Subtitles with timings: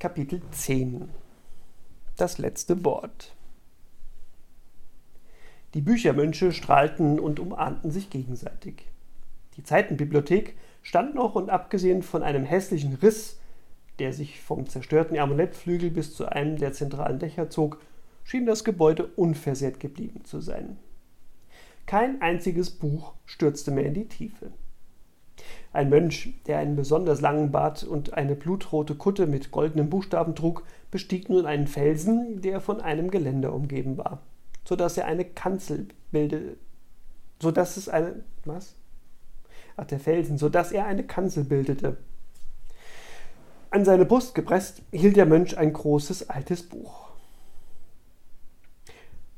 [0.00, 1.08] Kapitel 10
[2.16, 3.34] Das letzte Wort
[5.74, 8.92] Die Büchermönche strahlten und umahnten sich gegenseitig.
[9.56, 13.40] Die Zeitenbibliothek stand noch und abgesehen von einem hässlichen Riss,
[13.98, 17.80] der sich vom zerstörten Amulettflügel bis zu einem der zentralen Dächer zog,
[18.22, 20.78] schien das Gebäude unversehrt geblieben zu sein.
[21.86, 24.52] Kein einziges Buch stürzte mehr in die Tiefe.
[25.78, 30.64] Ein Mönch, der einen besonders langen Bart und eine blutrote Kutte mit goldenen Buchstaben trug,
[30.90, 34.20] bestieg nun einen Felsen, der von einem Geländer umgeben war,
[34.64, 36.56] so dass er eine Kanzel bildete,
[37.40, 38.74] so dass es eine was?
[39.76, 41.96] Ach, der Felsen, so dass er eine Kanzel bildete.
[43.70, 47.06] An seine Brust gepresst hielt der Mönch ein großes altes Buch.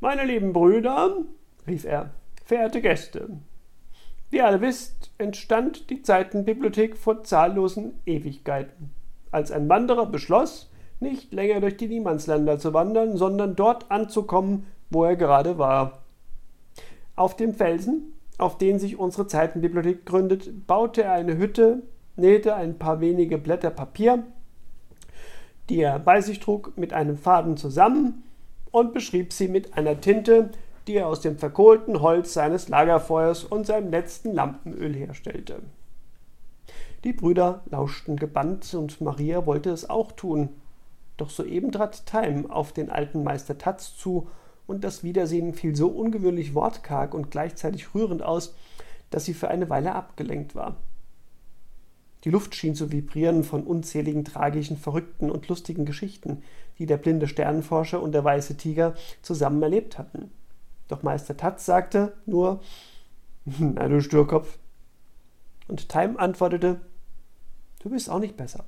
[0.00, 1.18] Meine lieben Brüder,
[1.66, 2.12] rief er,
[2.46, 3.28] verehrte Gäste,
[4.30, 8.90] wie ihr alle wisst, entstand die Zeitenbibliothek vor zahllosen Ewigkeiten,
[9.30, 10.70] als ein Wanderer beschloss,
[11.00, 16.02] nicht länger durch die Niemandsländer zu wandern, sondern dort anzukommen, wo er gerade war.
[17.16, 21.82] Auf dem Felsen, auf den sich unsere Zeitenbibliothek gründet, baute er eine Hütte,
[22.16, 24.24] nähte ein paar wenige Blätter Papier,
[25.68, 28.22] die er bei sich trug, mit einem Faden zusammen
[28.70, 30.50] und beschrieb sie mit einer Tinte,
[30.90, 35.62] die er aus dem verkohlten Holz seines Lagerfeuers und seinem letzten Lampenöl herstellte.
[37.04, 40.48] Die Brüder lauschten gebannt und Maria wollte es auch tun.
[41.16, 44.26] Doch soeben trat Time auf den alten Meister Tatz zu
[44.66, 48.56] und das Wiedersehen fiel so ungewöhnlich wortkarg und gleichzeitig rührend aus,
[49.10, 50.74] dass sie für eine Weile abgelenkt war.
[52.24, 56.42] Die Luft schien zu vibrieren von unzähligen tragischen, verrückten und lustigen Geschichten,
[56.80, 60.32] die der blinde Sternenforscher und der weiße Tiger zusammen erlebt hatten.
[60.90, 62.60] Doch Meister Tatz sagte nur,
[63.44, 64.58] na du Störkopf.
[65.68, 66.80] Und Time antwortete,
[67.80, 68.64] du bist auch nicht besser.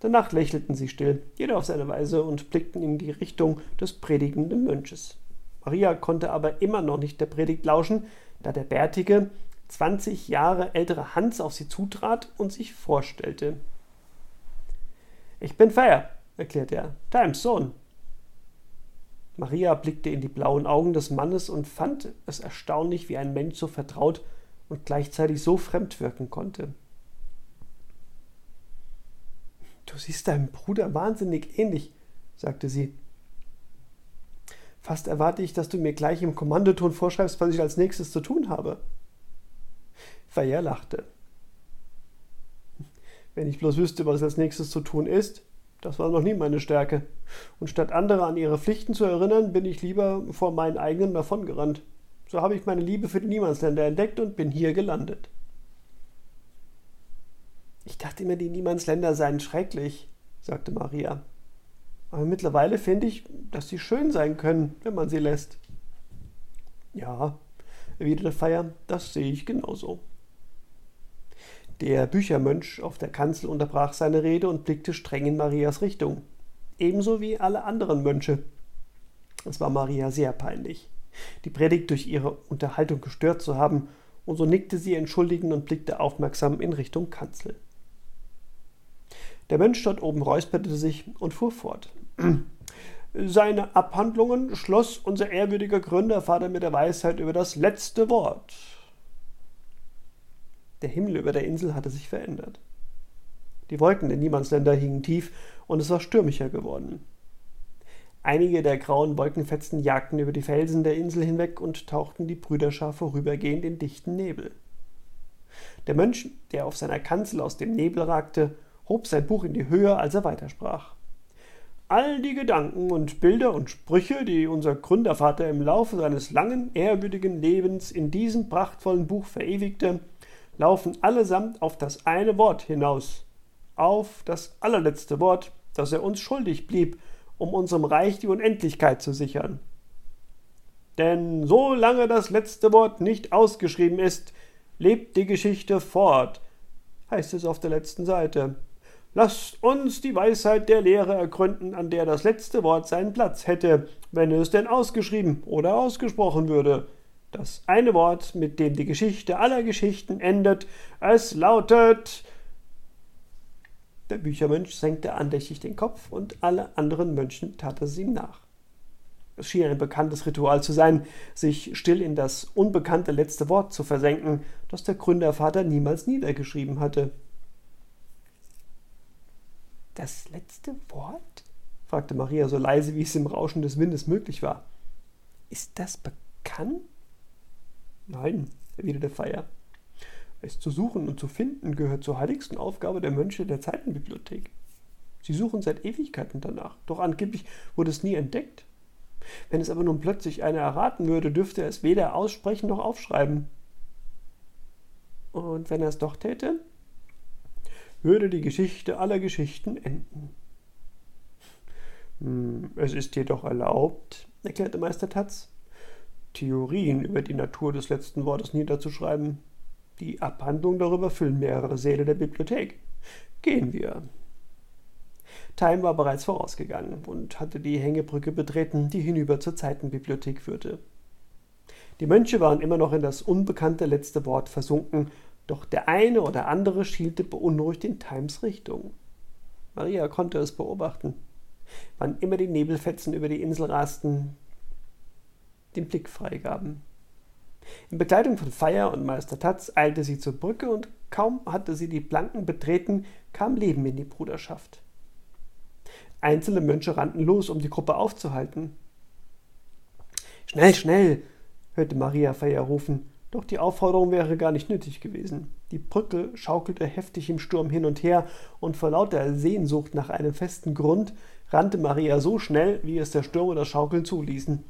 [0.00, 4.64] Danach lächelten sie still, jeder auf seine Weise, und blickten in die Richtung des predigenden
[4.64, 5.16] Mönches.
[5.64, 8.06] Maria konnte aber immer noch nicht der Predigt lauschen,
[8.42, 9.30] da der bärtige,
[9.68, 13.56] zwanzig Jahre ältere Hans auf sie zutrat und sich vorstellte.
[15.38, 17.72] Ich bin Fair, erklärte er, Times Sohn.
[19.36, 23.58] Maria blickte in die blauen Augen des Mannes und fand es erstaunlich, wie ein Mensch
[23.58, 24.24] so vertraut
[24.68, 26.72] und gleichzeitig so fremd wirken konnte.
[29.86, 31.92] Du siehst deinem Bruder wahnsinnig ähnlich,
[32.36, 32.94] sagte sie.
[34.80, 38.20] Fast erwarte ich, dass du mir gleich im Kommandoton vorschreibst, was ich als nächstes zu
[38.20, 38.80] tun habe.
[40.28, 41.06] Fayet lachte.
[43.34, 45.42] Wenn ich bloß wüsste, was als nächstes zu tun ist,
[45.84, 47.02] das war noch nie meine Stärke.
[47.60, 51.82] Und statt andere an ihre Pflichten zu erinnern, bin ich lieber vor meinen eigenen davongerannt.
[52.26, 55.28] So habe ich meine Liebe für die Niemandsländer entdeckt und bin hier gelandet.
[57.84, 60.08] Ich dachte immer, die Niemandsländer seien schrecklich,
[60.40, 61.22] sagte Maria.
[62.10, 65.58] Aber mittlerweile finde ich, dass sie schön sein können, wenn man sie lässt.
[66.94, 67.38] Ja,
[67.98, 70.00] erwiderte Feier, das sehe ich genauso.
[71.80, 76.22] Der Büchermönch auf der Kanzel unterbrach seine Rede und blickte streng in Marias Richtung,
[76.78, 78.44] ebenso wie alle anderen Mönche.
[79.44, 80.88] Es war Maria sehr peinlich,
[81.44, 83.88] die Predigt durch ihre Unterhaltung gestört zu haben,
[84.24, 87.56] und so nickte sie entschuldigend und blickte aufmerksam in Richtung Kanzel.
[89.50, 91.92] Der Mönch dort oben räusperte sich und fuhr fort.
[93.14, 98.54] Seine Abhandlungen schloss unser ehrwürdiger Gründervater mit der Weisheit über das letzte Wort.
[100.84, 102.60] Der Himmel über der Insel hatte sich verändert.
[103.70, 105.32] Die Wolken der Niemandsländer hingen tief
[105.66, 107.00] und es war stürmischer geworden.
[108.22, 112.92] Einige der grauen Wolkenfetzen jagten über die Felsen der Insel hinweg und tauchten die Brüderschar
[112.92, 114.50] vorübergehend in dichten Nebel.
[115.86, 118.54] Der Mönch, der auf seiner Kanzel aus dem Nebel ragte,
[118.86, 120.96] hob sein Buch in die Höhe, als er weitersprach.
[121.88, 127.40] All die Gedanken und Bilder und Sprüche, die unser Gründervater im Laufe seines langen, ehrwürdigen
[127.40, 130.00] Lebens in diesem prachtvollen Buch verewigte,
[130.58, 133.24] laufen allesamt auf das eine Wort hinaus,
[133.76, 136.98] auf das allerletzte Wort, das er uns schuldig blieb,
[137.38, 139.58] um unserem Reich die Unendlichkeit zu sichern.
[140.98, 144.32] Denn solange das letzte Wort nicht ausgeschrieben ist,
[144.78, 146.40] lebt die Geschichte fort,
[147.10, 148.56] heißt es auf der letzten Seite.
[149.14, 153.88] Lasst uns die Weisheit der Lehre ergründen, an der das letzte Wort seinen Platz hätte,
[154.10, 156.88] wenn es denn ausgeschrieben oder ausgesprochen würde.
[157.34, 160.68] Das eine Wort, mit dem die Geschichte aller Geschichten endet,
[161.00, 162.22] es lautet.
[164.08, 168.42] Der Büchermönch senkte andächtig den Kopf und alle anderen Mönchen taten es ihm nach.
[169.36, 173.82] Es schien ein bekanntes Ritual zu sein, sich still in das unbekannte letzte Wort zu
[173.82, 177.10] versenken, das der Gründervater niemals niedergeschrieben hatte.
[179.96, 181.42] Das letzte Wort?
[181.88, 184.64] fragte Maria so leise, wie es im Rauschen des Windes möglich war.
[185.50, 186.82] Ist das bekannt?
[188.06, 189.48] Nein, erwiderte Feier.
[190.42, 194.50] Es zu suchen und zu finden gehört zur heiligsten Aufgabe der Mönche der Zeitenbibliothek.
[195.22, 197.46] Sie suchen seit Ewigkeiten danach, doch angeblich
[197.76, 198.66] wurde es nie entdeckt.
[199.48, 203.48] Wenn es aber nun plötzlich einer erraten würde, dürfte er es weder aussprechen noch aufschreiben.
[205.32, 206.60] Und wenn er es doch täte,
[208.02, 210.34] würde die Geschichte aller Geschichten enden.
[212.20, 215.53] Hm, es ist jedoch erlaubt, erklärte Meister Tatz,
[216.34, 219.38] Theorien über die Natur des letzten Wortes niederzuschreiben.
[220.00, 222.78] Die Abhandlungen darüber füllen mehrere Säle der Bibliothek.
[223.40, 224.02] Gehen wir.
[225.56, 230.78] Time war bereits vorausgegangen und hatte die Hängebrücke betreten, die hinüber zur Zeitenbibliothek führte.
[232.00, 235.10] Die Mönche waren immer noch in das unbekannte letzte Wort versunken,
[235.46, 238.92] doch der eine oder andere schielte beunruhigt in Times Richtung.
[239.74, 241.14] Maria konnte es beobachten.
[241.98, 244.36] Wann immer die Nebelfetzen über die Insel rasten,
[245.76, 246.82] den Blick freigaben.
[247.90, 251.88] In Begleitung von Feier und Meister Tatz eilte sie zur Brücke und kaum hatte sie
[251.88, 254.82] die Planken betreten, kam Leben in die Bruderschaft.
[256.20, 258.76] Einzelne Mönche rannten los, um die Gruppe aufzuhalten.
[260.46, 261.22] Schnell, schnell,
[261.74, 265.52] hörte Maria Feier rufen, doch die Aufforderung wäre gar nicht nötig gewesen.
[265.70, 268.26] Die Brücke schaukelte heftig im Sturm hin und her,
[268.60, 271.14] und vor lauter Sehnsucht nach einem festen Grund
[271.50, 274.64] rannte Maria so schnell, wie es der Sturm oder Schaukeln zuließen.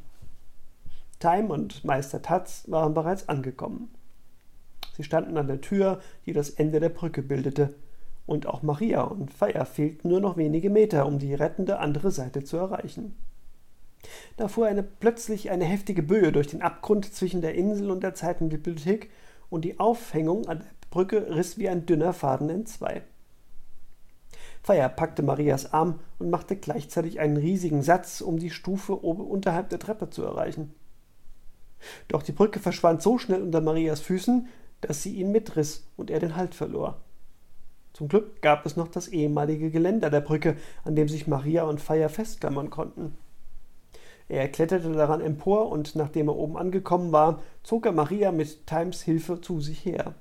[1.25, 3.89] Time und Meister Tatz waren bereits angekommen.
[4.95, 7.75] Sie standen an der Tür, die das Ende der Brücke bildete,
[8.27, 12.45] und auch Maria und Feier fehlten nur noch wenige Meter, um die rettende andere Seite
[12.45, 13.17] zu erreichen.
[14.37, 18.13] Da fuhr eine, plötzlich eine heftige Böe durch den Abgrund zwischen der Insel und der
[18.13, 19.09] Zeitenbibliothek,
[19.49, 23.01] und die Aufhängung an der Brücke riss wie ein dünner Faden entzwei.
[24.63, 29.71] Feier packte Marias Arm und machte gleichzeitig einen riesigen Satz, um die Stufe oben unterhalb
[29.71, 30.75] der Treppe zu erreichen.
[32.09, 34.49] Doch die Brücke verschwand so schnell unter Marias Füßen,
[34.81, 37.01] dass sie ihn mitriss und er den Halt verlor.
[37.95, 41.81] Zum Glück gab es noch das ehemalige Geländer der Brücke, an dem sich Maria und
[41.81, 43.17] Feier festklammern konnten.
[44.29, 49.03] Er kletterte daran empor und nachdem er oben angekommen war, zog er Maria mit Times
[49.03, 50.15] Hilfe zu sich her.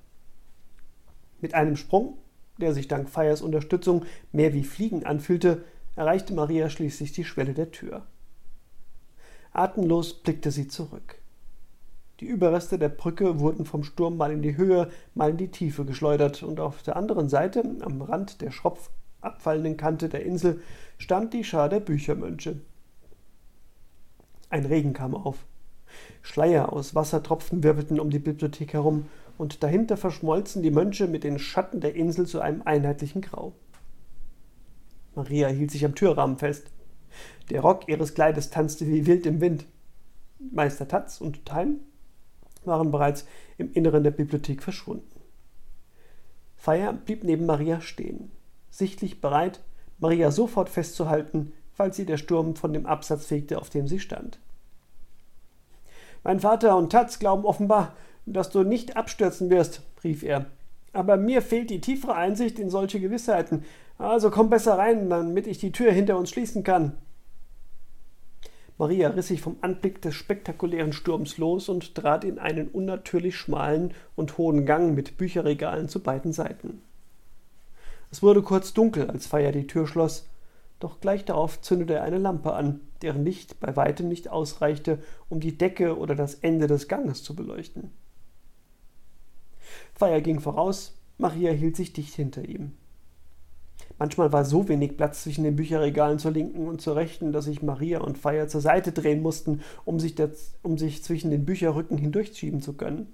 [1.42, 2.18] Mit einem Sprung,
[2.59, 5.63] der sich dank Feiers Unterstützung mehr wie Fliegen anfühlte,
[5.95, 8.06] erreichte Maria schließlich die Schwelle der Tür.
[9.51, 11.22] Atemlos blickte sie zurück.
[12.23, 15.83] Die Überreste der Brücke wurden vom Sturm mal in die Höhe, mal in die Tiefe
[15.83, 20.61] geschleudert, und auf der anderen Seite, am Rand der schropf abfallenden Kante der Insel,
[20.97, 22.61] stand die Schar der Büchermönche.
[24.49, 25.45] Ein Regen kam auf.
[26.21, 31.39] Schleier aus Wassertropfen wirbelten um die Bibliothek herum, und dahinter verschmolzen die Mönche mit den
[31.39, 33.51] Schatten der Insel zu einem einheitlichen Grau.
[35.13, 36.71] Maria hielt sich am Türrahmen fest.
[37.49, 39.65] Der Rock ihres Kleides tanzte wie wild im Wind.
[40.39, 41.79] Meister Tatz und Time
[42.65, 43.25] waren bereits
[43.57, 45.21] im Inneren der Bibliothek verschwunden.
[46.56, 48.31] Feier blieb neben Maria stehen,
[48.69, 49.60] sichtlich bereit,
[50.00, 54.39] Maria sofort festzuhalten, falls sie der Sturm von dem Absatz fegte, auf dem sie stand.
[56.24, 57.95] Mein Vater und Taz glauben offenbar,
[58.25, 60.45] dass du nicht abstürzen wirst, rief er.
[60.94, 63.66] Aber mir fehlt die tiefere Einsicht in solche Gewissheiten.
[63.98, 66.94] Also komm besser rein, damit ich die Tür hinter uns schließen kann.
[68.77, 73.94] Maria riss sich vom Anblick des spektakulären Sturms los und trat in einen unnatürlich schmalen
[74.15, 76.81] und hohen Gang mit Bücherregalen zu beiden Seiten.
[78.11, 80.27] Es wurde kurz dunkel, als Feier die Tür schloss,
[80.80, 84.99] doch gleich darauf zündete er eine Lampe an, deren Licht bei weitem nicht ausreichte,
[85.30, 87.92] um die Decke oder das Ende des Ganges zu beleuchten.
[89.94, 92.73] Feier ging voraus, Maria hielt sich dicht hinter ihm.
[94.00, 97.62] Manchmal war so wenig Platz zwischen den Bücherregalen zur linken und zur rechten, dass sich
[97.62, 101.97] Maria und Feier zur Seite drehen mussten, um sich, das, um sich zwischen den Bücherrücken
[101.97, 103.14] hindurchschieben zu können.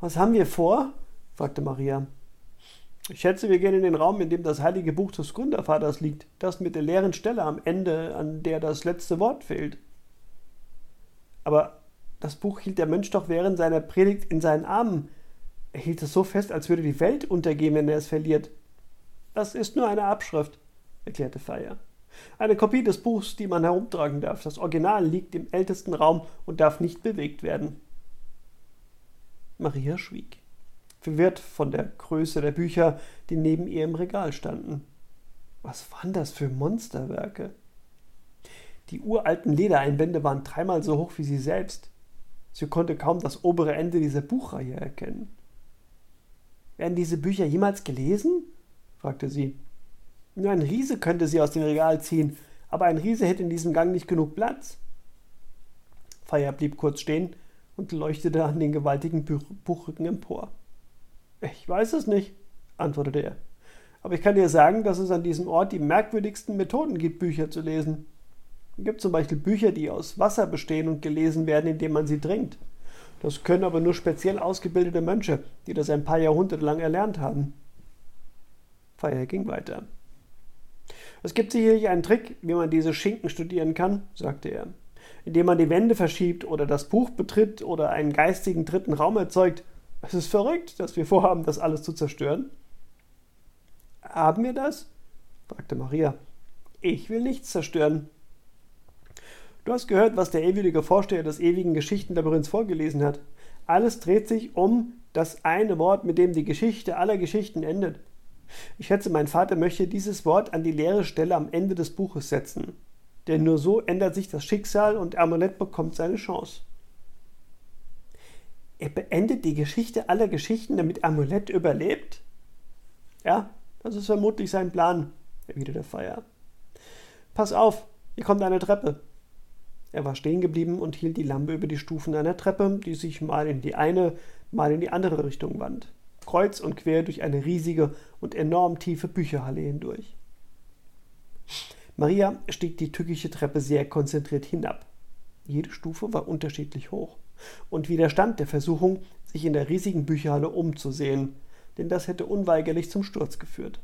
[0.00, 0.92] Was haben wir vor?
[1.36, 2.06] fragte Maria.
[3.10, 6.26] Ich schätze, wir gehen in den Raum, in dem das heilige Buch des Gründervaters liegt,
[6.38, 9.78] das mit der leeren Stelle am Ende, an der das letzte Wort fehlt.
[11.42, 11.80] Aber
[12.20, 15.08] das Buch hielt der Mönch doch während seiner Predigt in seinen Armen.
[15.72, 18.50] Er hielt es so fest, als würde die Welt untergehen, wenn er es verliert.
[19.38, 20.58] Das ist nur eine Abschrift,
[21.04, 21.78] erklärte Feier.
[22.38, 24.42] Eine Kopie des Buchs, die man herumtragen darf.
[24.42, 27.80] Das Original liegt im ältesten Raum und darf nicht bewegt werden.
[29.56, 30.38] Maria schwieg,
[30.98, 32.98] verwirrt von der Größe der Bücher,
[33.30, 34.84] die neben ihr im Regal standen.
[35.62, 37.54] Was waren das für Monsterwerke?
[38.90, 41.92] Die uralten Ledereinbände waren dreimal so hoch wie sie selbst.
[42.52, 45.28] Sie konnte kaum das obere Ende dieser Buchreihe erkennen.
[46.76, 48.42] Werden diese Bücher jemals gelesen?
[48.98, 49.58] Fragte sie.
[50.34, 52.36] Nur ein Riese könnte sie aus dem Regal ziehen,
[52.68, 54.78] aber ein Riese hätte in diesem Gang nicht genug Platz.
[56.24, 57.34] Feier blieb kurz stehen
[57.76, 59.24] und leuchtete an den gewaltigen
[59.64, 60.50] Buchrücken empor.
[61.40, 62.34] Ich weiß es nicht,
[62.76, 63.36] antwortete er.
[64.02, 67.50] Aber ich kann dir sagen, dass es an diesem Ort die merkwürdigsten Methoden gibt, Bücher
[67.50, 68.06] zu lesen.
[68.76, 72.20] Es gibt zum Beispiel Bücher, die aus Wasser bestehen und gelesen werden, indem man sie
[72.20, 72.58] trinkt.
[73.20, 77.54] Das können aber nur speziell ausgebildete Mönche, die das ein paar Jahrhunderte lang erlernt haben.
[78.98, 79.84] Feier ging weiter.
[81.22, 84.66] Es gibt sicherlich einen Trick, wie man diese Schinken studieren kann, sagte er,
[85.24, 89.64] indem man die Wände verschiebt oder das Buch betritt oder einen geistigen dritten Raum erzeugt.
[90.02, 92.50] Es ist verrückt, dass wir vorhaben, das alles zu zerstören.
[94.02, 94.90] Haben wir das?
[95.48, 96.14] fragte Maria.
[96.80, 98.08] Ich will nichts zerstören.
[99.64, 103.20] Du hast gehört, was der ewige Vorsteher des ewigen Geschichtenlabyrinths vorgelesen hat.
[103.66, 108.00] Alles dreht sich um das eine Wort, mit dem die Geschichte aller Geschichten endet.
[108.78, 112.28] Ich schätze, mein Vater möchte dieses Wort an die leere Stelle am Ende des Buches
[112.28, 112.76] setzen.
[113.26, 116.62] Denn nur so ändert sich das Schicksal und Amulett bekommt seine Chance.
[118.78, 122.22] Er beendet die Geschichte aller Geschichten, damit Amulett überlebt?
[123.24, 123.50] Ja,
[123.82, 125.12] das ist vermutlich sein Plan,
[125.46, 126.22] erwiderte Feier.
[127.34, 129.00] Pass auf, hier kommt eine Treppe.
[129.90, 133.20] Er war stehen geblieben und hielt die Lampe über die Stufen einer Treppe, die sich
[133.20, 134.16] mal in die eine,
[134.52, 135.92] mal in die andere Richtung wand
[136.28, 140.14] kreuz und quer durch eine riesige und enorm tiefe Bücherhalle hindurch.
[141.96, 144.84] Maria stieg die tückische Treppe sehr konzentriert hinab.
[145.46, 147.16] Jede Stufe war unterschiedlich hoch
[147.70, 151.34] und widerstand der Versuchung, sich in der riesigen Bücherhalle umzusehen,
[151.78, 153.80] denn das hätte unweigerlich zum Sturz geführt.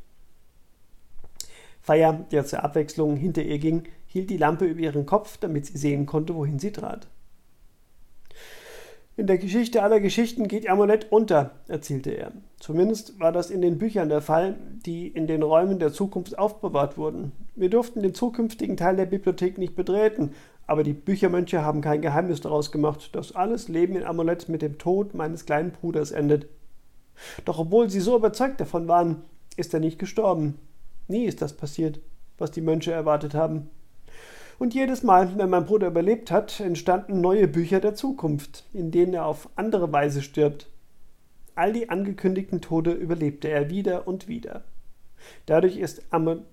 [1.81, 5.79] Feier, der zur Abwechslung hinter ihr ging, hielt die Lampe über ihren Kopf, damit sie
[5.79, 7.09] sehen konnte, wohin sie trat.
[9.17, 12.33] In der Geschichte aller Geschichten geht Amulett unter, erzählte er.
[12.59, 16.99] Zumindest war das in den Büchern der Fall, die in den Räumen der Zukunft aufbewahrt
[16.99, 17.31] wurden.
[17.55, 20.33] Wir durften den zukünftigen Teil der Bibliothek nicht betreten,
[20.67, 24.79] aber die Büchermönche haben kein Geheimnis daraus gemacht, dass alles Leben in Amulett mit dem
[24.79, 26.49] Tod meines kleinen Bruders endet.
[27.45, 29.23] Doch obwohl sie so überzeugt davon waren,
[29.57, 30.59] ist er nicht gestorben.
[31.07, 32.01] Nie ist das passiert,
[32.37, 33.71] was die Mönche erwartet haben.
[34.59, 39.15] Und jedes Mal, wenn mein Bruder überlebt hat, entstanden neue Bücher der Zukunft, in denen
[39.15, 40.69] er auf andere Weise stirbt.
[41.55, 44.65] All die angekündigten Tode überlebte er wieder und wieder.
[45.47, 46.03] Dadurch ist,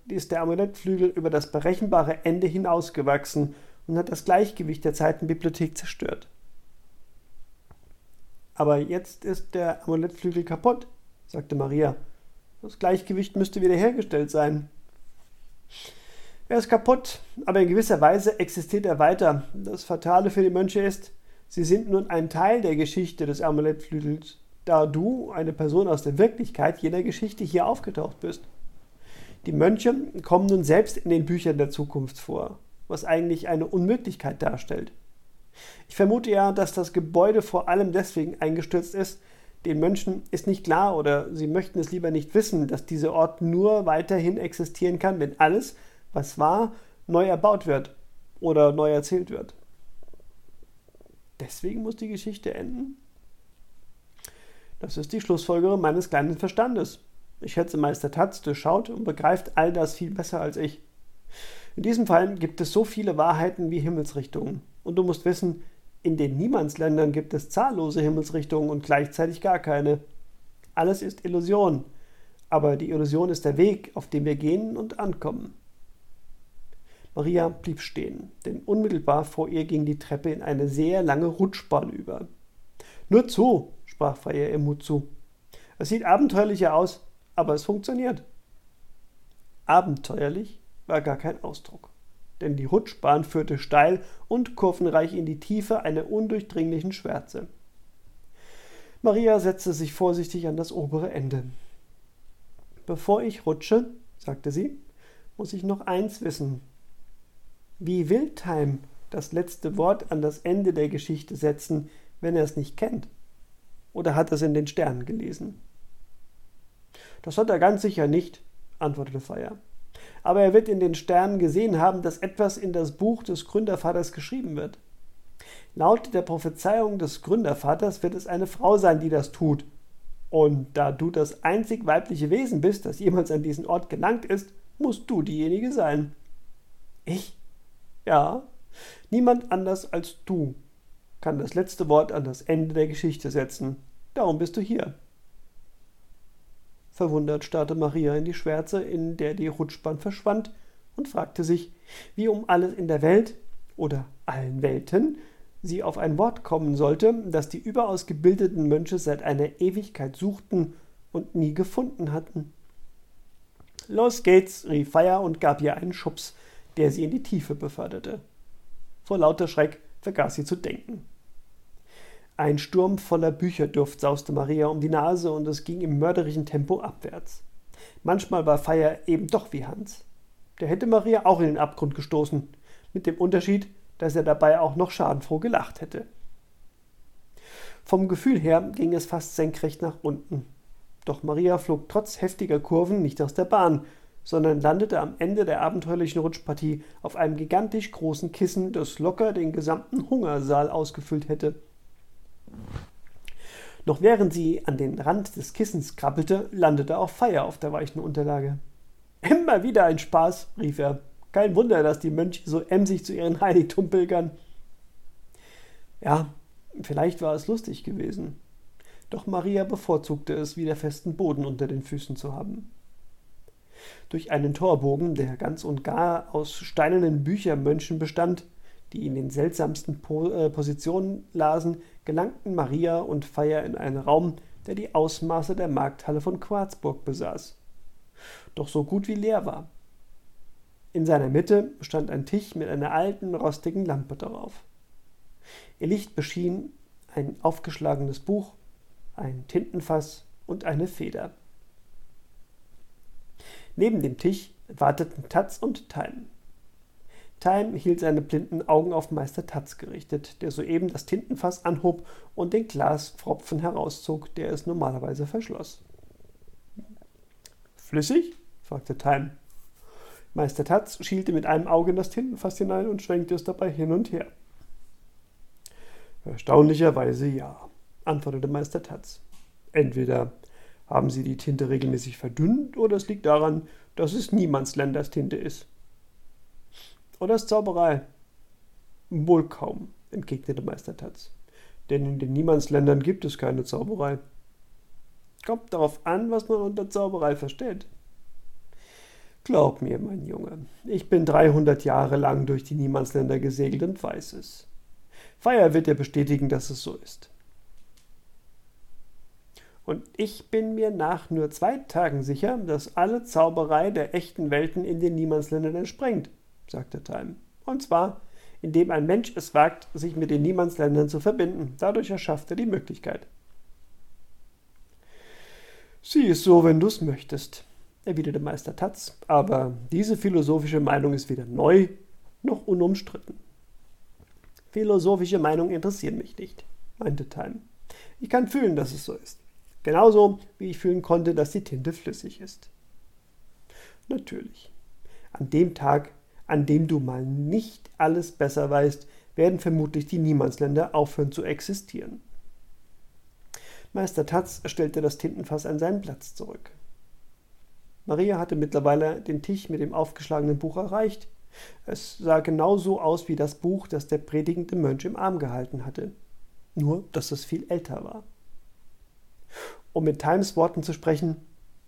[0.08, 3.56] ist der Amulettflügel über das berechenbare Ende hinausgewachsen
[3.88, 6.28] und hat das Gleichgewicht der Zeitenbibliothek zerstört.
[8.54, 10.88] Aber jetzt ist der Amulettflügel kaputt,
[11.28, 11.96] sagte Maria.
[12.62, 14.70] Das Gleichgewicht müsste wiederhergestellt sein.
[16.52, 19.44] Er ist kaputt, aber in gewisser Weise existiert er weiter.
[19.54, 21.14] Das Fatale für die Mönche ist,
[21.48, 26.18] sie sind nun ein Teil der Geschichte des Amulettflügels, da du, eine Person aus der
[26.18, 28.44] Wirklichkeit jener Geschichte, hier aufgetaucht bist.
[29.46, 34.42] Die Mönche kommen nun selbst in den Büchern der Zukunft vor, was eigentlich eine Unmöglichkeit
[34.42, 34.92] darstellt.
[35.88, 39.22] Ich vermute ja, dass das Gebäude vor allem deswegen eingestürzt ist,
[39.64, 43.42] den Mönchen ist nicht klar oder sie möchten es lieber nicht wissen, dass dieser Ort
[43.42, 45.78] nur weiterhin existieren kann, wenn alles,
[46.14, 46.74] was war,
[47.08, 47.96] neu erbaut wird
[48.40, 49.54] oder neu erzählt wird.
[51.40, 52.98] Deswegen muss die Geschichte enden?
[54.80, 57.00] Das ist die Schlussfolgerung meines kleinen Verstandes.
[57.40, 60.82] Ich schätze, Meister Tatz durchschaut und begreift all das viel besser als ich.
[61.76, 64.62] In diesem Fall gibt es so viele Wahrheiten wie Himmelsrichtungen.
[64.84, 65.64] Und du musst wissen,
[66.04, 70.00] in den Niemandsländern gibt es zahllose Himmelsrichtungen und gleichzeitig gar keine.
[70.74, 71.86] Alles ist Illusion.
[72.50, 75.54] Aber die Illusion ist der Weg, auf dem wir gehen und ankommen.
[77.14, 81.90] Maria blieb stehen, denn unmittelbar vor ihr ging die Treppe in eine sehr lange Rutschbahn
[81.90, 82.28] über.
[83.10, 85.10] Nur zu, sprach Freier ihr Mut zu.
[85.78, 88.24] Es sieht abenteuerlicher aus, aber es funktioniert.
[89.66, 91.90] Abenteuerlich war gar kein Ausdruck,
[92.40, 97.48] denn die Rutschbahn führte steil und kurvenreich in die Tiefe einer undurchdringlichen Schwärze.
[99.02, 101.44] Maria setzte sich vorsichtig an das obere Ende.
[102.86, 104.80] Bevor ich rutsche, sagte sie,
[105.38, 106.62] muss ich noch eins wissen,
[107.82, 111.90] wie Wildheim das letzte Wort an das Ende der Geschichte setzen,
[112.22, 113.08] wenn er es nicht kennt?
[113.92, 115.60] Oder hat er es in den Sternen gelesen?
[117.24, 118.42] Das hat er ganz sicher nicht,
[118.78, 119.58] antwortete Feier.
[120.24, 124.12] Aber er wird in den Sternen gesehen haben, dass etwas in das Buch des Gründervaters
[124.12, 124.78] geschrieben wird.
[125.74, 129.66] Laut der Prophezeiung des Gründervaters wird es eine Frau sein, die das tut.
[130.30, 134.54] Und da du das einzig weibliche Wesen bist, das jemals an diesen Ort gelangt ist,
[134.78, 136.16] musst du diejenige sein.
[137.06, 137.41] Ich?
[138.06, 138.44] Ja,
[139.10, 140.56] niemand anders als du
[141.20, 143.78] kann das letzte Wort an das Ende der Geschichte setzen.
[144.14, 144.96] Darum bist du hier.
[146.92, 150.52] Verwundert starrte Maria in die Schwärze, in der die Rutschbahn verschwand,
[150.98, 151.72] und fragte sich,
[152.16, 153.36] wie um alles in der Welt
[153.78, 155.18] oder allen Welten
[155.64, 160.74] sie auf ein Wort kommen sollte, das die überaus gebildeten Mönche seit einer Ewigkeit suchten
[161.12, 162.52] und nie gefunden hatten.
[163.88, 166.36] Los geht's, rief Feier und gab ihr einen Schubs,
[166.78, 168.20] der sie in die Tiefe beförderte.
[169.04, 171.06] Vor lauter Schreck vergaß sie zu denken.
[172.38, 176.82] Ein Sturm voller Bücherduft sauste Maria um die Nase und es ging im mörderischen Tempo
[176.82, 177.44] abwärts.
[178.04, 180.04] Manchmal war Feier eben doch wie Hans.
[180.60, 182.48] Der hätte Maria auch in den Abgrund gestoßen,
[182.94, 186.08] mit dem Unterschied, dass er dabei auch noch schadenfroh gelacht hätte.
[187.84, 190.46] Vom Gefühl her ging es fast senkrecht nach unten.
[191.06, 193.86] Doch Maria flog trotz heftiger Kurven nicht aus der Bahn,
[194.24, 199.52] sondern landete am Ende der abenteuerlichen Rutschpartie auf einem gigantisch großen Kissen, das locker den
[199.52, 201.56] gesamten Hungersaal ausgefüllt hätte.
[203.86, 208.00] Noch während sie an den Rand des Kissens krabbelte, landete auch Feier auf der weichen
[208.00, 208.60] Unterlage.
[209.22, 211.00] Immer wieder ein Spaß, rief er.
[211.32, 214.32] Kein Wunder, dass die Mönche so emsig zu ihren Heiligtum pilgern.
[216.02, 216.34] Ja,
[216.82, 218.40] vielleicht war es lustig gewesen.
[219.10, 222.72] Doch Maria bevorzugte es, wieder festen Boden unter den Füßen zu haben.
[224.10, 228.46] Durch einen Torbogen, der ganz und gar aus steinernen Büchermönchen bestand,
[228.94, 234.36] die in den seltsamsten po äh, Positionen lasen, gelangten Maria und Feier in einen Raum,
[234.68, 237.58] der die Ausmaße der Markthalle von Quarzburg besaß,
[238.56, 239.70] doch so gut wie leer war.
[240.94, 244.64] In seiner Mitte stand ein Tisch mit einer alten, rostigen Lampe darauf.
[245.80, 246.74] Ihr Licht beschien
[247.16, 248.54] ein aufgeschlagenes Buch,
[249.16, 251.32] ein Tintenfass und eine Feder.
[253.76, 256.26] Neben dem Tisch warteten Taz und Time.
[257.40, 262.54] Time hielt seine blinden Augen auf Meister Taz gerichtet, der soeben das Tintenfass anhob und
[262.54, 265.82] den Glaspfropfen herauszog, der es normalerweise verschloss.
[267.76, 268.38] Flüssig?
[268.62, 269.32] fragte Time.
[270.34, 273.92] Meister Taz schielte mit einem Auge in das Tintenfass hinein und schwenkte es dabei hin
[273.92, 274.28] und her.
[276.24, 277.70] Erstaunlicherweise ja,
[278.06, 279.20] antwortete Meister Taz.
[279.74, 280.32] Entweder
[280.92, 285.66] haben Sie die Tinte regelmäßig verdünnt oder es liegt daran, dass es Niemandsländers Tinte ist.
[287.20, 288.02] Oder ist Zauberei?
[289.10, 291.32] Wohl kaum, entgegnete Meister Taz.
[291.90, 294.20] Denn in den Niemandsländern gibt es keine Zauberei.
[295.46, 297.88] Kommt darauf an, was man unter Zauberei versteht.
[299.44, 304.34] Glaub mir, mein Junge, ich bin 300 Jahre lang durch die Niemandsländer gesegelt und weiß
[304.34, 304.68] es.
[305.40, 307.31] Feier wird dir bestätigen, dass es so ist.
[309.92, 314.86] Und ich bin mir nach nur zwei Tagen sicher, dass alle Zauberei der echten Welten
[314.86, 316.30] in den Niemandsländern entspringt,
[316.66, 317.36] sagte Time.
[317.66, 318.22] Und zwar,
[318.62, 321.76] indem ein Mensch es wagt, sich mit den Niemandsländern zu verbinden.
[321.78, 323.28] Dadurch erschafft er die Möglichkeit.
[326.02, 327.66] Sieh es so, wenn du es möchtest
[328.06, 331.90] erwiderte Meister Tatz, aber diese philosophische Meinung ist weder neu
[332.44, 333.36] noch unumstritten.
[334.72, 336.64] Philosophische Meinungen interessieren mich nicht,
[336.98, 337.56] meinte Time.
[338.22, 339.41] Ich kann fühlen, dass es so ist.
[339.84, 342.70] Genauso wie ich fühlen konnte, dass die Tinte flüssig ist.
[344.08, 344.72] Natürlich.
[345.32, 346.12] An dem Tag,
[346.46, 352.22] an dem du mal nicht alles besser weißt, werden vermutlich die Niemandsländer aufhören zu existieren.
[353.94, 356.72] Meister Tatz stellte das Tintenfass an seinen Platz zurück.
[358.06, 361.28] Maria hatte mittlerweile den Tisch mit dem aufgeschlagenen Buch erreicht.
[361.86, 366.14] Es sah genauso aus wie das Buch, das der predigende Mönch im Arm gehalten hatte,
[366.76, 368.24] nur dass es viel älter war.
[369.94, 371.38] Um mit Times Worten zu sprechen,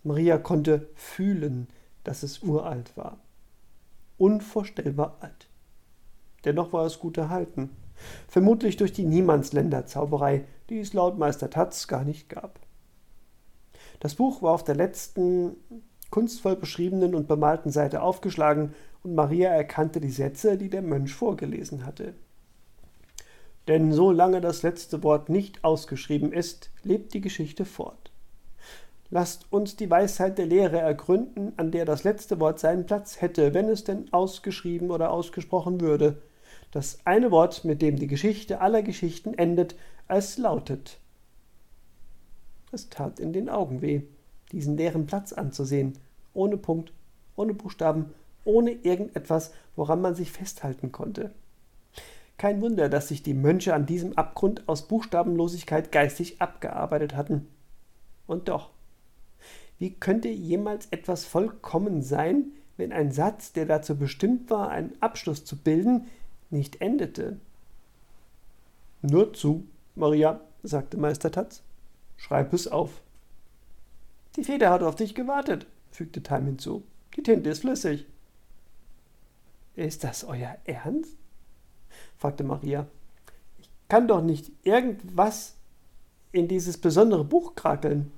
[0.04, 1.68] Maria konnte fühlen,
[2.04, 3.18] dass es uralt war.
[4.18, 5.48] Unvorstellbar alt.
[6.46, 7.70] Dennoch war es gut erhalten.
[8.28, 12.60] Vermutlich durch die Niemandsländerzauberei, die es laut Meister Tatz gar nicht gab.
[14.00, 15.56] Das Buch war auf der letzten
[16.10, 21.86] kunstvoll beschriebenen und bemalten Seite aufgeschlagen, und Maria erkannte die Sätze, die der Mönch vorgelesen
[21.86, 22.14] hatte.
[23.68, 28.12] Denn solange das letzte Wort nicht ausgeschrieben ist, lebt die Geschichte fort.
[29.10, 33.54] Lasst uns die Weisheit der Lehre ergründen, an der das letzte Wort seinen Platz hätte,
[33.54, 36.22] wenn es denn ausgeschrieben oder ausgesprochen würde.
[36.72, 39.76] Das eine Wort, mit dem die Geschichte aller Geschichten endet,
[40.08, 40.98] es lautet.
[42.72, 44.02] Es tat in den Augen weh
[44.54, 45.94] diesen leeren Platz anzusehen,
[46.34, 46.94] ohne Punkt,
[47.36, 48.14] ohne Buchstaben,
[48.46, 51.32] ohne irgendetwas, woran man sich festhalten konnte.
[52.38, 57.48] Kein Wunder, dass sich die Mönche an diesem Abgrund aus Buchstabenlosigkeit geistig abgearbeitet hatten.
[58.28, 58.72] Und doch,
[59.80, 65.46] wie könnte jemals etwas vollkommen sein, wenn ein Satz, der dazu bestimmt war, einen Abschluss
[65.46, 66.08] zu bilden,
[66.50, 67.40] nicht endete?
[69.02, 71.64] Nur zu, Maria, sagte Meister Tatz.
[72.18, 73.02] Schreib es auf.
[74.36, 76.84] Die Feder hat auf dich gewartet, fügte Time hinzu.
[77.16, 78.06] Die Tinte ist flüssig.
[79.76, 81.18] Ist das euer Ernst?
[82.18, 82.88] Fragte Maria.
[83.60, 85.56] Ich kann doch nicht irgendwas
[86.32, 88.12] in dieses besondere Buch krakeln.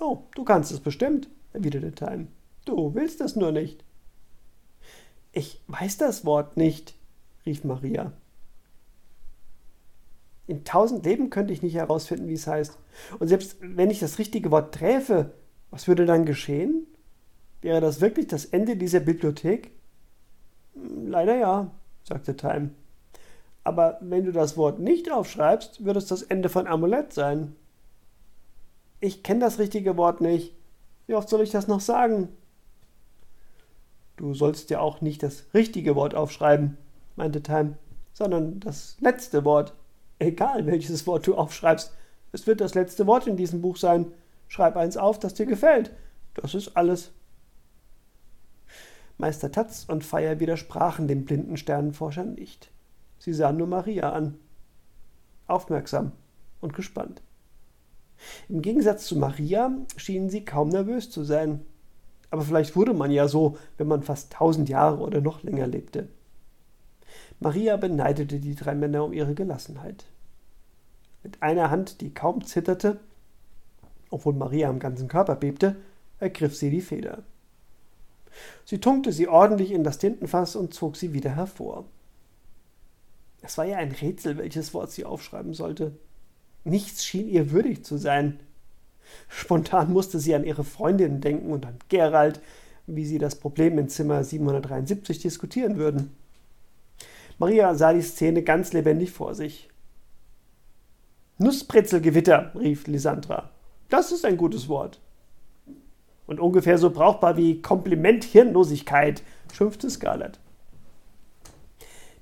[0.00, 2.26] Oh, du kannst es bestimmt, erwiderte Time.
[2.64, 3.84] Du willst es nur nicht.
[5.32, 6.94] Ich weiß das Wort nicht,
[7.46, 8.12] rief Maria.
[10.46, 12.78] In tausend Leben könnte ich nicht herausfinden, wie es heißt.
[13.18, 15.32] Und selbst wenn ich das richtige Wort träfe,
[15.70, 16.86] was würde dann geschehen?
[17.62, 19.72] Wäre das wirklich das Ende dieser Bibliothek?
[20.74, 21.70] Hm, leider ja,
[22.06, 22.70] sagte Time.
[23.64, 27.56] Aber wenn du das Wort nicht aufschreibst, wird es das Ende von Amulett sein.
[29.00, 30.54] Ich kenne das richtige Wort nicht.
[31.06, 32.28] Wie oft soll ich das noch sagen?
[34.16, 36.78] Du sollst ja auch nicht das richtige Wort aufschreiben,
[37.16, 37.76] meinte Time,
[38.14, 39.74] sondern das letzte Wort.
[40.18, 41.92] Egal welches Wort du aufschreibst,
[42.32, 44.12] es wird das letzte Wort in diesem Buch sein.
[44.48, 45.90] Schreib eins auf, das dir gefällt.
[46.34, 47.12] Das ist alles.
[49.18, 52.70] Meister Tatz und Feier widersprachen dem blinden Sternenforscher nicht.
[53.18, 54.34] Sie sahen nur Maria an,
[55.46, 56.12] aufmerksam
[56.60, 57.22] und gespannt.
[58.48, 61.62] Im Gegensatz zu Maria schienen sie kaum nervös zu sein.
[62.30, 66.08] Aber vielleicht wurde man ja so, wenn man fast tausend Jahre oder noch länger lebte.
[67.40, 70.04] Maria beneidete die drei Männer um ihre Gelassenheit.
[71.22, 72.98] Mit einer Hand, die kaum zitterte,
[74.10, 75.76] obwohl Maria am ganzen Körper bebte,
[76.18, 77.22] ergriff sie die Feder.
[78.64, 81.84] Sie tunkte sie ordentlich in das Tintenfass und zog sie wieder hervor.
[83.42, 85.92] Es war ja ein Rätsel, welches Wort sie aufschreiben sollte.
[86.64, 88.40] Nichts schien ihr würdig zu sein.
[89.28, 92.40] Spontan musste sie an ihre Freundinnen denken und an Gerald,
[92.86, 96.16] wie sie das Problem in Zimmer 773 diskutieren würden.
[97.38, 99.68] Maria sah die Szene ganz lebendig vor sich.
[101.38, 103.50] Nussbrezelgewitter, rief Lisandra.
[103.88, 105.00] Das ist ein gutes Wort.
[106.26, 110.38] Und ungefähr so brauchbar wie Kompliment Hirnlosigkeit, schimpfte Scarlett.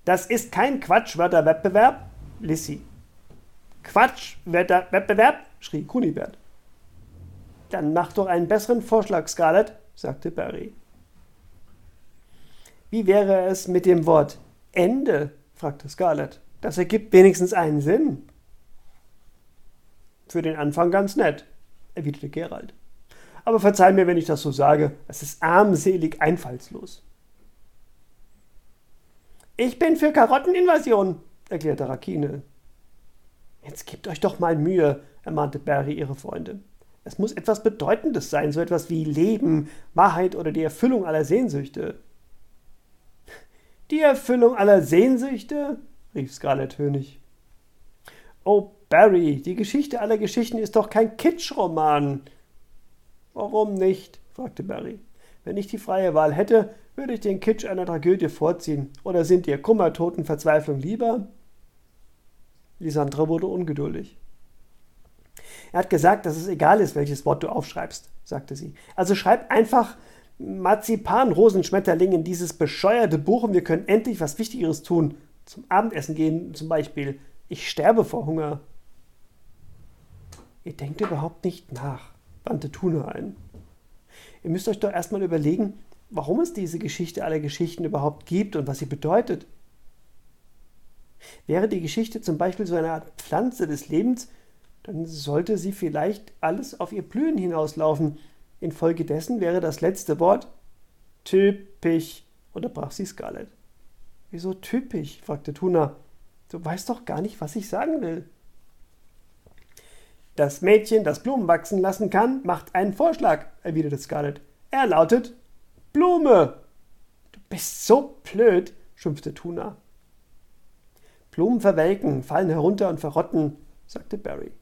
[0.04, 2.82] Das ist kein Quatschwörterwettbewerb, Lissy.
[3.82, 6.36] Quatschwörterwettbewerb, schrie Kunibert.
[7.70, 10.74] Dann mach doch einen besseren Vorschlag, Scarlett, sagte Barry.
[12.90, 14.38] Wie wäre es mit dem Wort
[14.72, 15.32] Ende?
[15.54, 16.40] fragte Scarlett.
[16.60, 18.28] Das ergibt wenigstens einen Sinn.
[20.28, 21.44] Für den Anfang ganz nett,
[21.94, 22.74] erwiderte Gerald.
[23.44, 27.02] Aber verzeih mir, wenn ich das so sage, es ist armselig einfallslos.
[29.56, 32.42] Ich bin für Karotteninvasion, erklärte Rakine.
[33.62, 36.60] Jetzt gebt euch doch mal Mühe, ermahnte Barry ihre Freunde.
[37.04, 42.00] Es muss etwas Bedeutendes sein, so etwas wie Leben, Wahrheit oder die Erfüllung aller Sehnsüchte.
[43.90, 45.78] Die Erfüllung aller Sehnsüchte?
[46.14, 47.20] rief Scarlett höhnig.
[48.44, 52.22] Oh, Barry, die Geschichte aller Geschichten ist doch kein Kitschroman.
[53.34, 54.20] Warum nicht?
[54.32, 54.98] fragte Barry.
[55.44, 58.90] Wenn ich die freie Wahl hätte, würde ich den Kitsch einer Tragödie vorziehen.
[59.02, 61.28] Oder sind dir Kummer, Toten, Verzweiflung lieber?
[62.78, 64.16] Lisandra wurde ungeduldig.
[65.72, 68.74] Er hat gesagt, dass es egal ist, welches Wort du aufschreibst, sagte sie.
[68.96, 69.96] Also schreib einfach
[70.38, 75.16] Marzipan, Rosenschmetterling in dieses bescheuerte Buch und wir können endlich was Wichtigeres tun.
[75.44, 77.18] Zum Abendessen gehen zum Beispiel.
[77.48, 78.60] Ich sterbe vor Hunger.
[80.64, 82.13] Ihr denkt überhaupt nicht nach,
[82.44, 83.36] wandte Tuna ein.
[84.42, 85.74] Ihr müsst euch doch erstmal überlegen,
[86.10, 89.46] warum es diese Geschichte aller Geschichten überhaupt gibt und was sie bedeutet.
[91.46, 94.28] Wäre die Geschichte zum Beispiel so eine Art Pflanze des Lebens,
[94.82, 98.18] dann sollte sie vielleicht alles auf ihr Blühen hinauslaufen.
[98.60, 100.46] Infolgedessen wäre das letzte Wort
[101.24, 103.48] typisch, unterbrach sie Scarlett.
[104.30, 105.20] Wieso typisch?
[105.22, 105.96] fragte Tuna.
[106.50, 108.28] Du weißt doch gar nicht, was ich sagen will.
[110.36, 114.40] Das Mädchen, das Blumen wachsen lassen kann, macht einen Vorschlag, erwiderte Scarlett.
[114.70, 115.34] Er lautet
[115.92, 116.60] Blume.
[117.30, 119.76] Du bist so blöd, schimpfte Tuna.
[121.30, 124.52] Blumen verwelken, fallen herunter und verrotten, sagte Barry.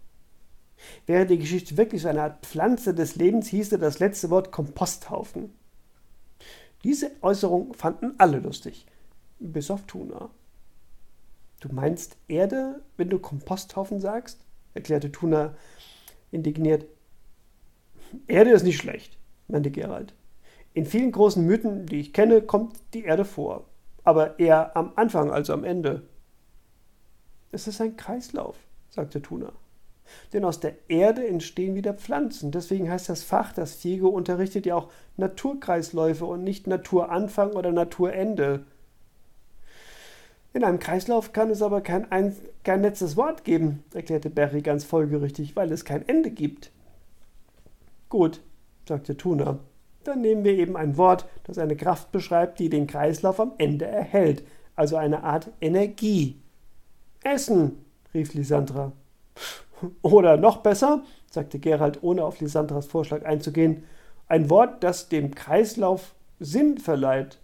[1.06, 5.54] Wäre die Geschichte wirklich so eine Art Pflanze des Lebens, hieße das letzte Wort Komposthaufen.
[6.84, 8.86] Diese Äußerung fanden alle lustig,
[9.38, 10.30] bis auf Tuna.
[11.60, 14.44] Du meinst Erde, wenn du Komposthaufen sagst?
[14.74, 15.54] Erklärte Tuna
[16.30, 16.86] indigniert.
[18.26, 20.14] Erde ist nicht schlecht, meinte Gerald.
[20.74, 23.66] In vielen großen Mythen, die ich kenne, kommt die Erde vor,
[24.04, 26.02] aber eher am Anfang als am Ende.
[27.50, 28.56] Es ist ein Kreislauf,
[28.88, 29.52] sagte Tuna.
[30.32, 32.50] Denn aus der Erde entstehen wieder Pflanzen.
[32.50, 38.64] Deswegen heißt das Fach, das Fiego unterrichtet ja auch Naturkreisläufe und nicht Naturanfang oder Naturende.
[40.54, 44.84] In einem Kreislauf kann es aber kein, ein, kein letztes Wort geben, erklärte Barry ganz
[44.84, 46.70] folgerichtig, weil es kein Ende gibt.
[48.10, 48.40] Gut,
[48.86, 49.60] sagte Tuna.
[50.04, 53.86] Dann nehmen wir eben ein Wort, das eine Kraft beschreibt, die den Kreislauf am Ende
[53.86, 54.44] erhält,
[54.76, 56.40] also eine Art Energie.
[57.22, 58.92] Essen, rief Lysandra.
[60.02, 63.84] Oder noch besser, sagte Gerald, ohne auf Lysandras Vorschlag einzugehen,
[64.28, 67.38] ein Wort, das dem Kreislauf Sinn verleiht.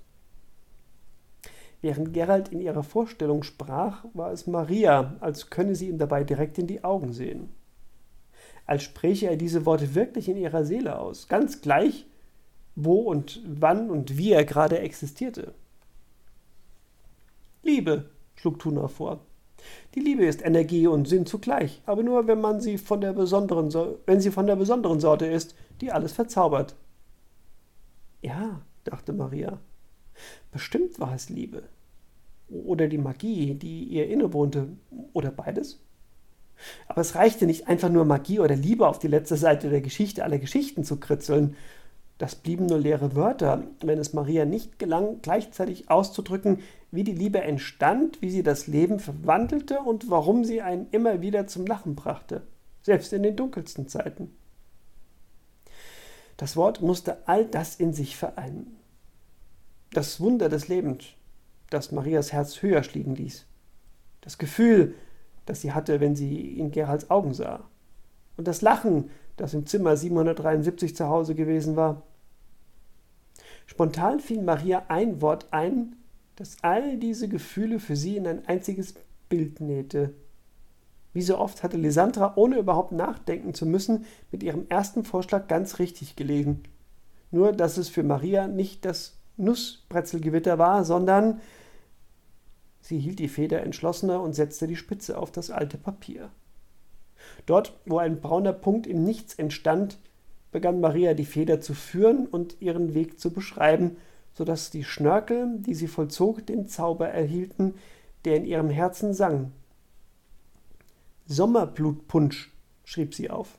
[1.80, 6.58] Während Gerald in ihrer Vorstellung sprach, war es Maria, als könne sie ihm dabei direkt
[6.58, 7.50] in die Augen sehen.
[8.66, 12.06] Als spräche er diese Worte wirklich in ihrer Seele aus, ganz gleich,
[12.74, 15.54] wo und wann und wie er gerade existierte.
[17.62, 19.20] Liebe, schlug Tuna vor.
[19.94, 23.72] Die Liebe ist Energie und Sinn zugleich, aber nur, wenn man sie von der besonderen,
[24.06, 26.76] wenn sie von der besonderen Sorte ist, die alles verzaubert.
[28.22, 29.58] Ja, dachte Maria.
[30.52, 31.62] Bestimmt war es Liebe.
[32.48, 34.68] Oder die Magie, die ihr innewohnte.
[35.12, 35.80] Oder beides.
[36.86, 40.24] Aber es reichte nicht einfach nur Magie oder Liebe auf die letzte Seite der Geschichte
[40.24, 41.56] aller Geschichten zu kritzeln.
[42.18, 46.58] Das blieben nur leere Wörter, wenn es Maria nicht gelang, gleichzeitig auszudrücken,
[46.90, 51.46] wie die Liebe entstand, wie sie das Leben verwandelte und warum sie einen immer wieder
[51.46, 52.42] zum Lachen brachte,
[52.82, 54.34] selbst in den dunkelsten Zeiten.
[56.36, 58.77] Das Wort musste all das in sich vereinen.
[59.90, 61.06] Das Wunder des Lebens,
[61.70, 63.46] das Marias Herz höher schlagen ließ.
[64.20, 64.94] Das Gefühl,
[65.46, 67.64] das sie hatte, wenn sie in Geralds Augen sah.
[68.36, 72.02] Und das Lachen, das im Zimmer 773 zu Hause gewesen war.
[73.66, 75.96] Spontan fiel Maria ein Wort ein,
[76.36, 78.94] das all diese Gefühle für sie in ein einziges
[79.28, 80.14] Bild nähte.
[81.12, 85.78] Wie so oft hatte Lysandra, ohne überhaupt nachdenken zu müssen, mit ihrem ersten Vorschlag ganz
[85.78, 86.62] richtig gelegen.
[87.30, 91.40] Nur, dass es für Maria nicht das Nussbrezelgewitter war, sondern
[92.80, 96.30] sie hielt die Feder entschlossener und setzte die Spitze auf das alte Papier.
[97.46, 99.98] Dort, wo ein brauner Punkt im Nichts entstand,
[100.52, 103.96] begann Maria die Feder zu führen und ihren Weg zu beschreiben,
[104.32, 107.74] so dass die Schnörkel, die sie vollzog, den Zauber erhielten,
[108.24, 109.52] der in ihrem Herzen sang.
[111.26, 112.50] Sommerblutpunsch,
[112.84, 113.58] schrieb sie auf,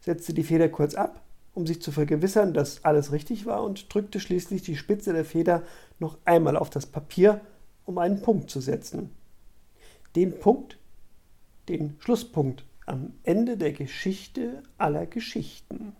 [0.00, 1.23] setzte die Feder kurz ab,
[1.54, 5.62] um sich zu vergewissern, dass alles richtig war, und drückte schließlich die Spitze der Feder
[5.98, 7.40] noch einmal auf das Papier,
[7.84, 9.10] um einen Punkt zu setzen.
[10.16, 10.78] Den Punkt,
[11.68, 15.94] den Schlusspunkt am Ende der Geschichte aller Geschichten.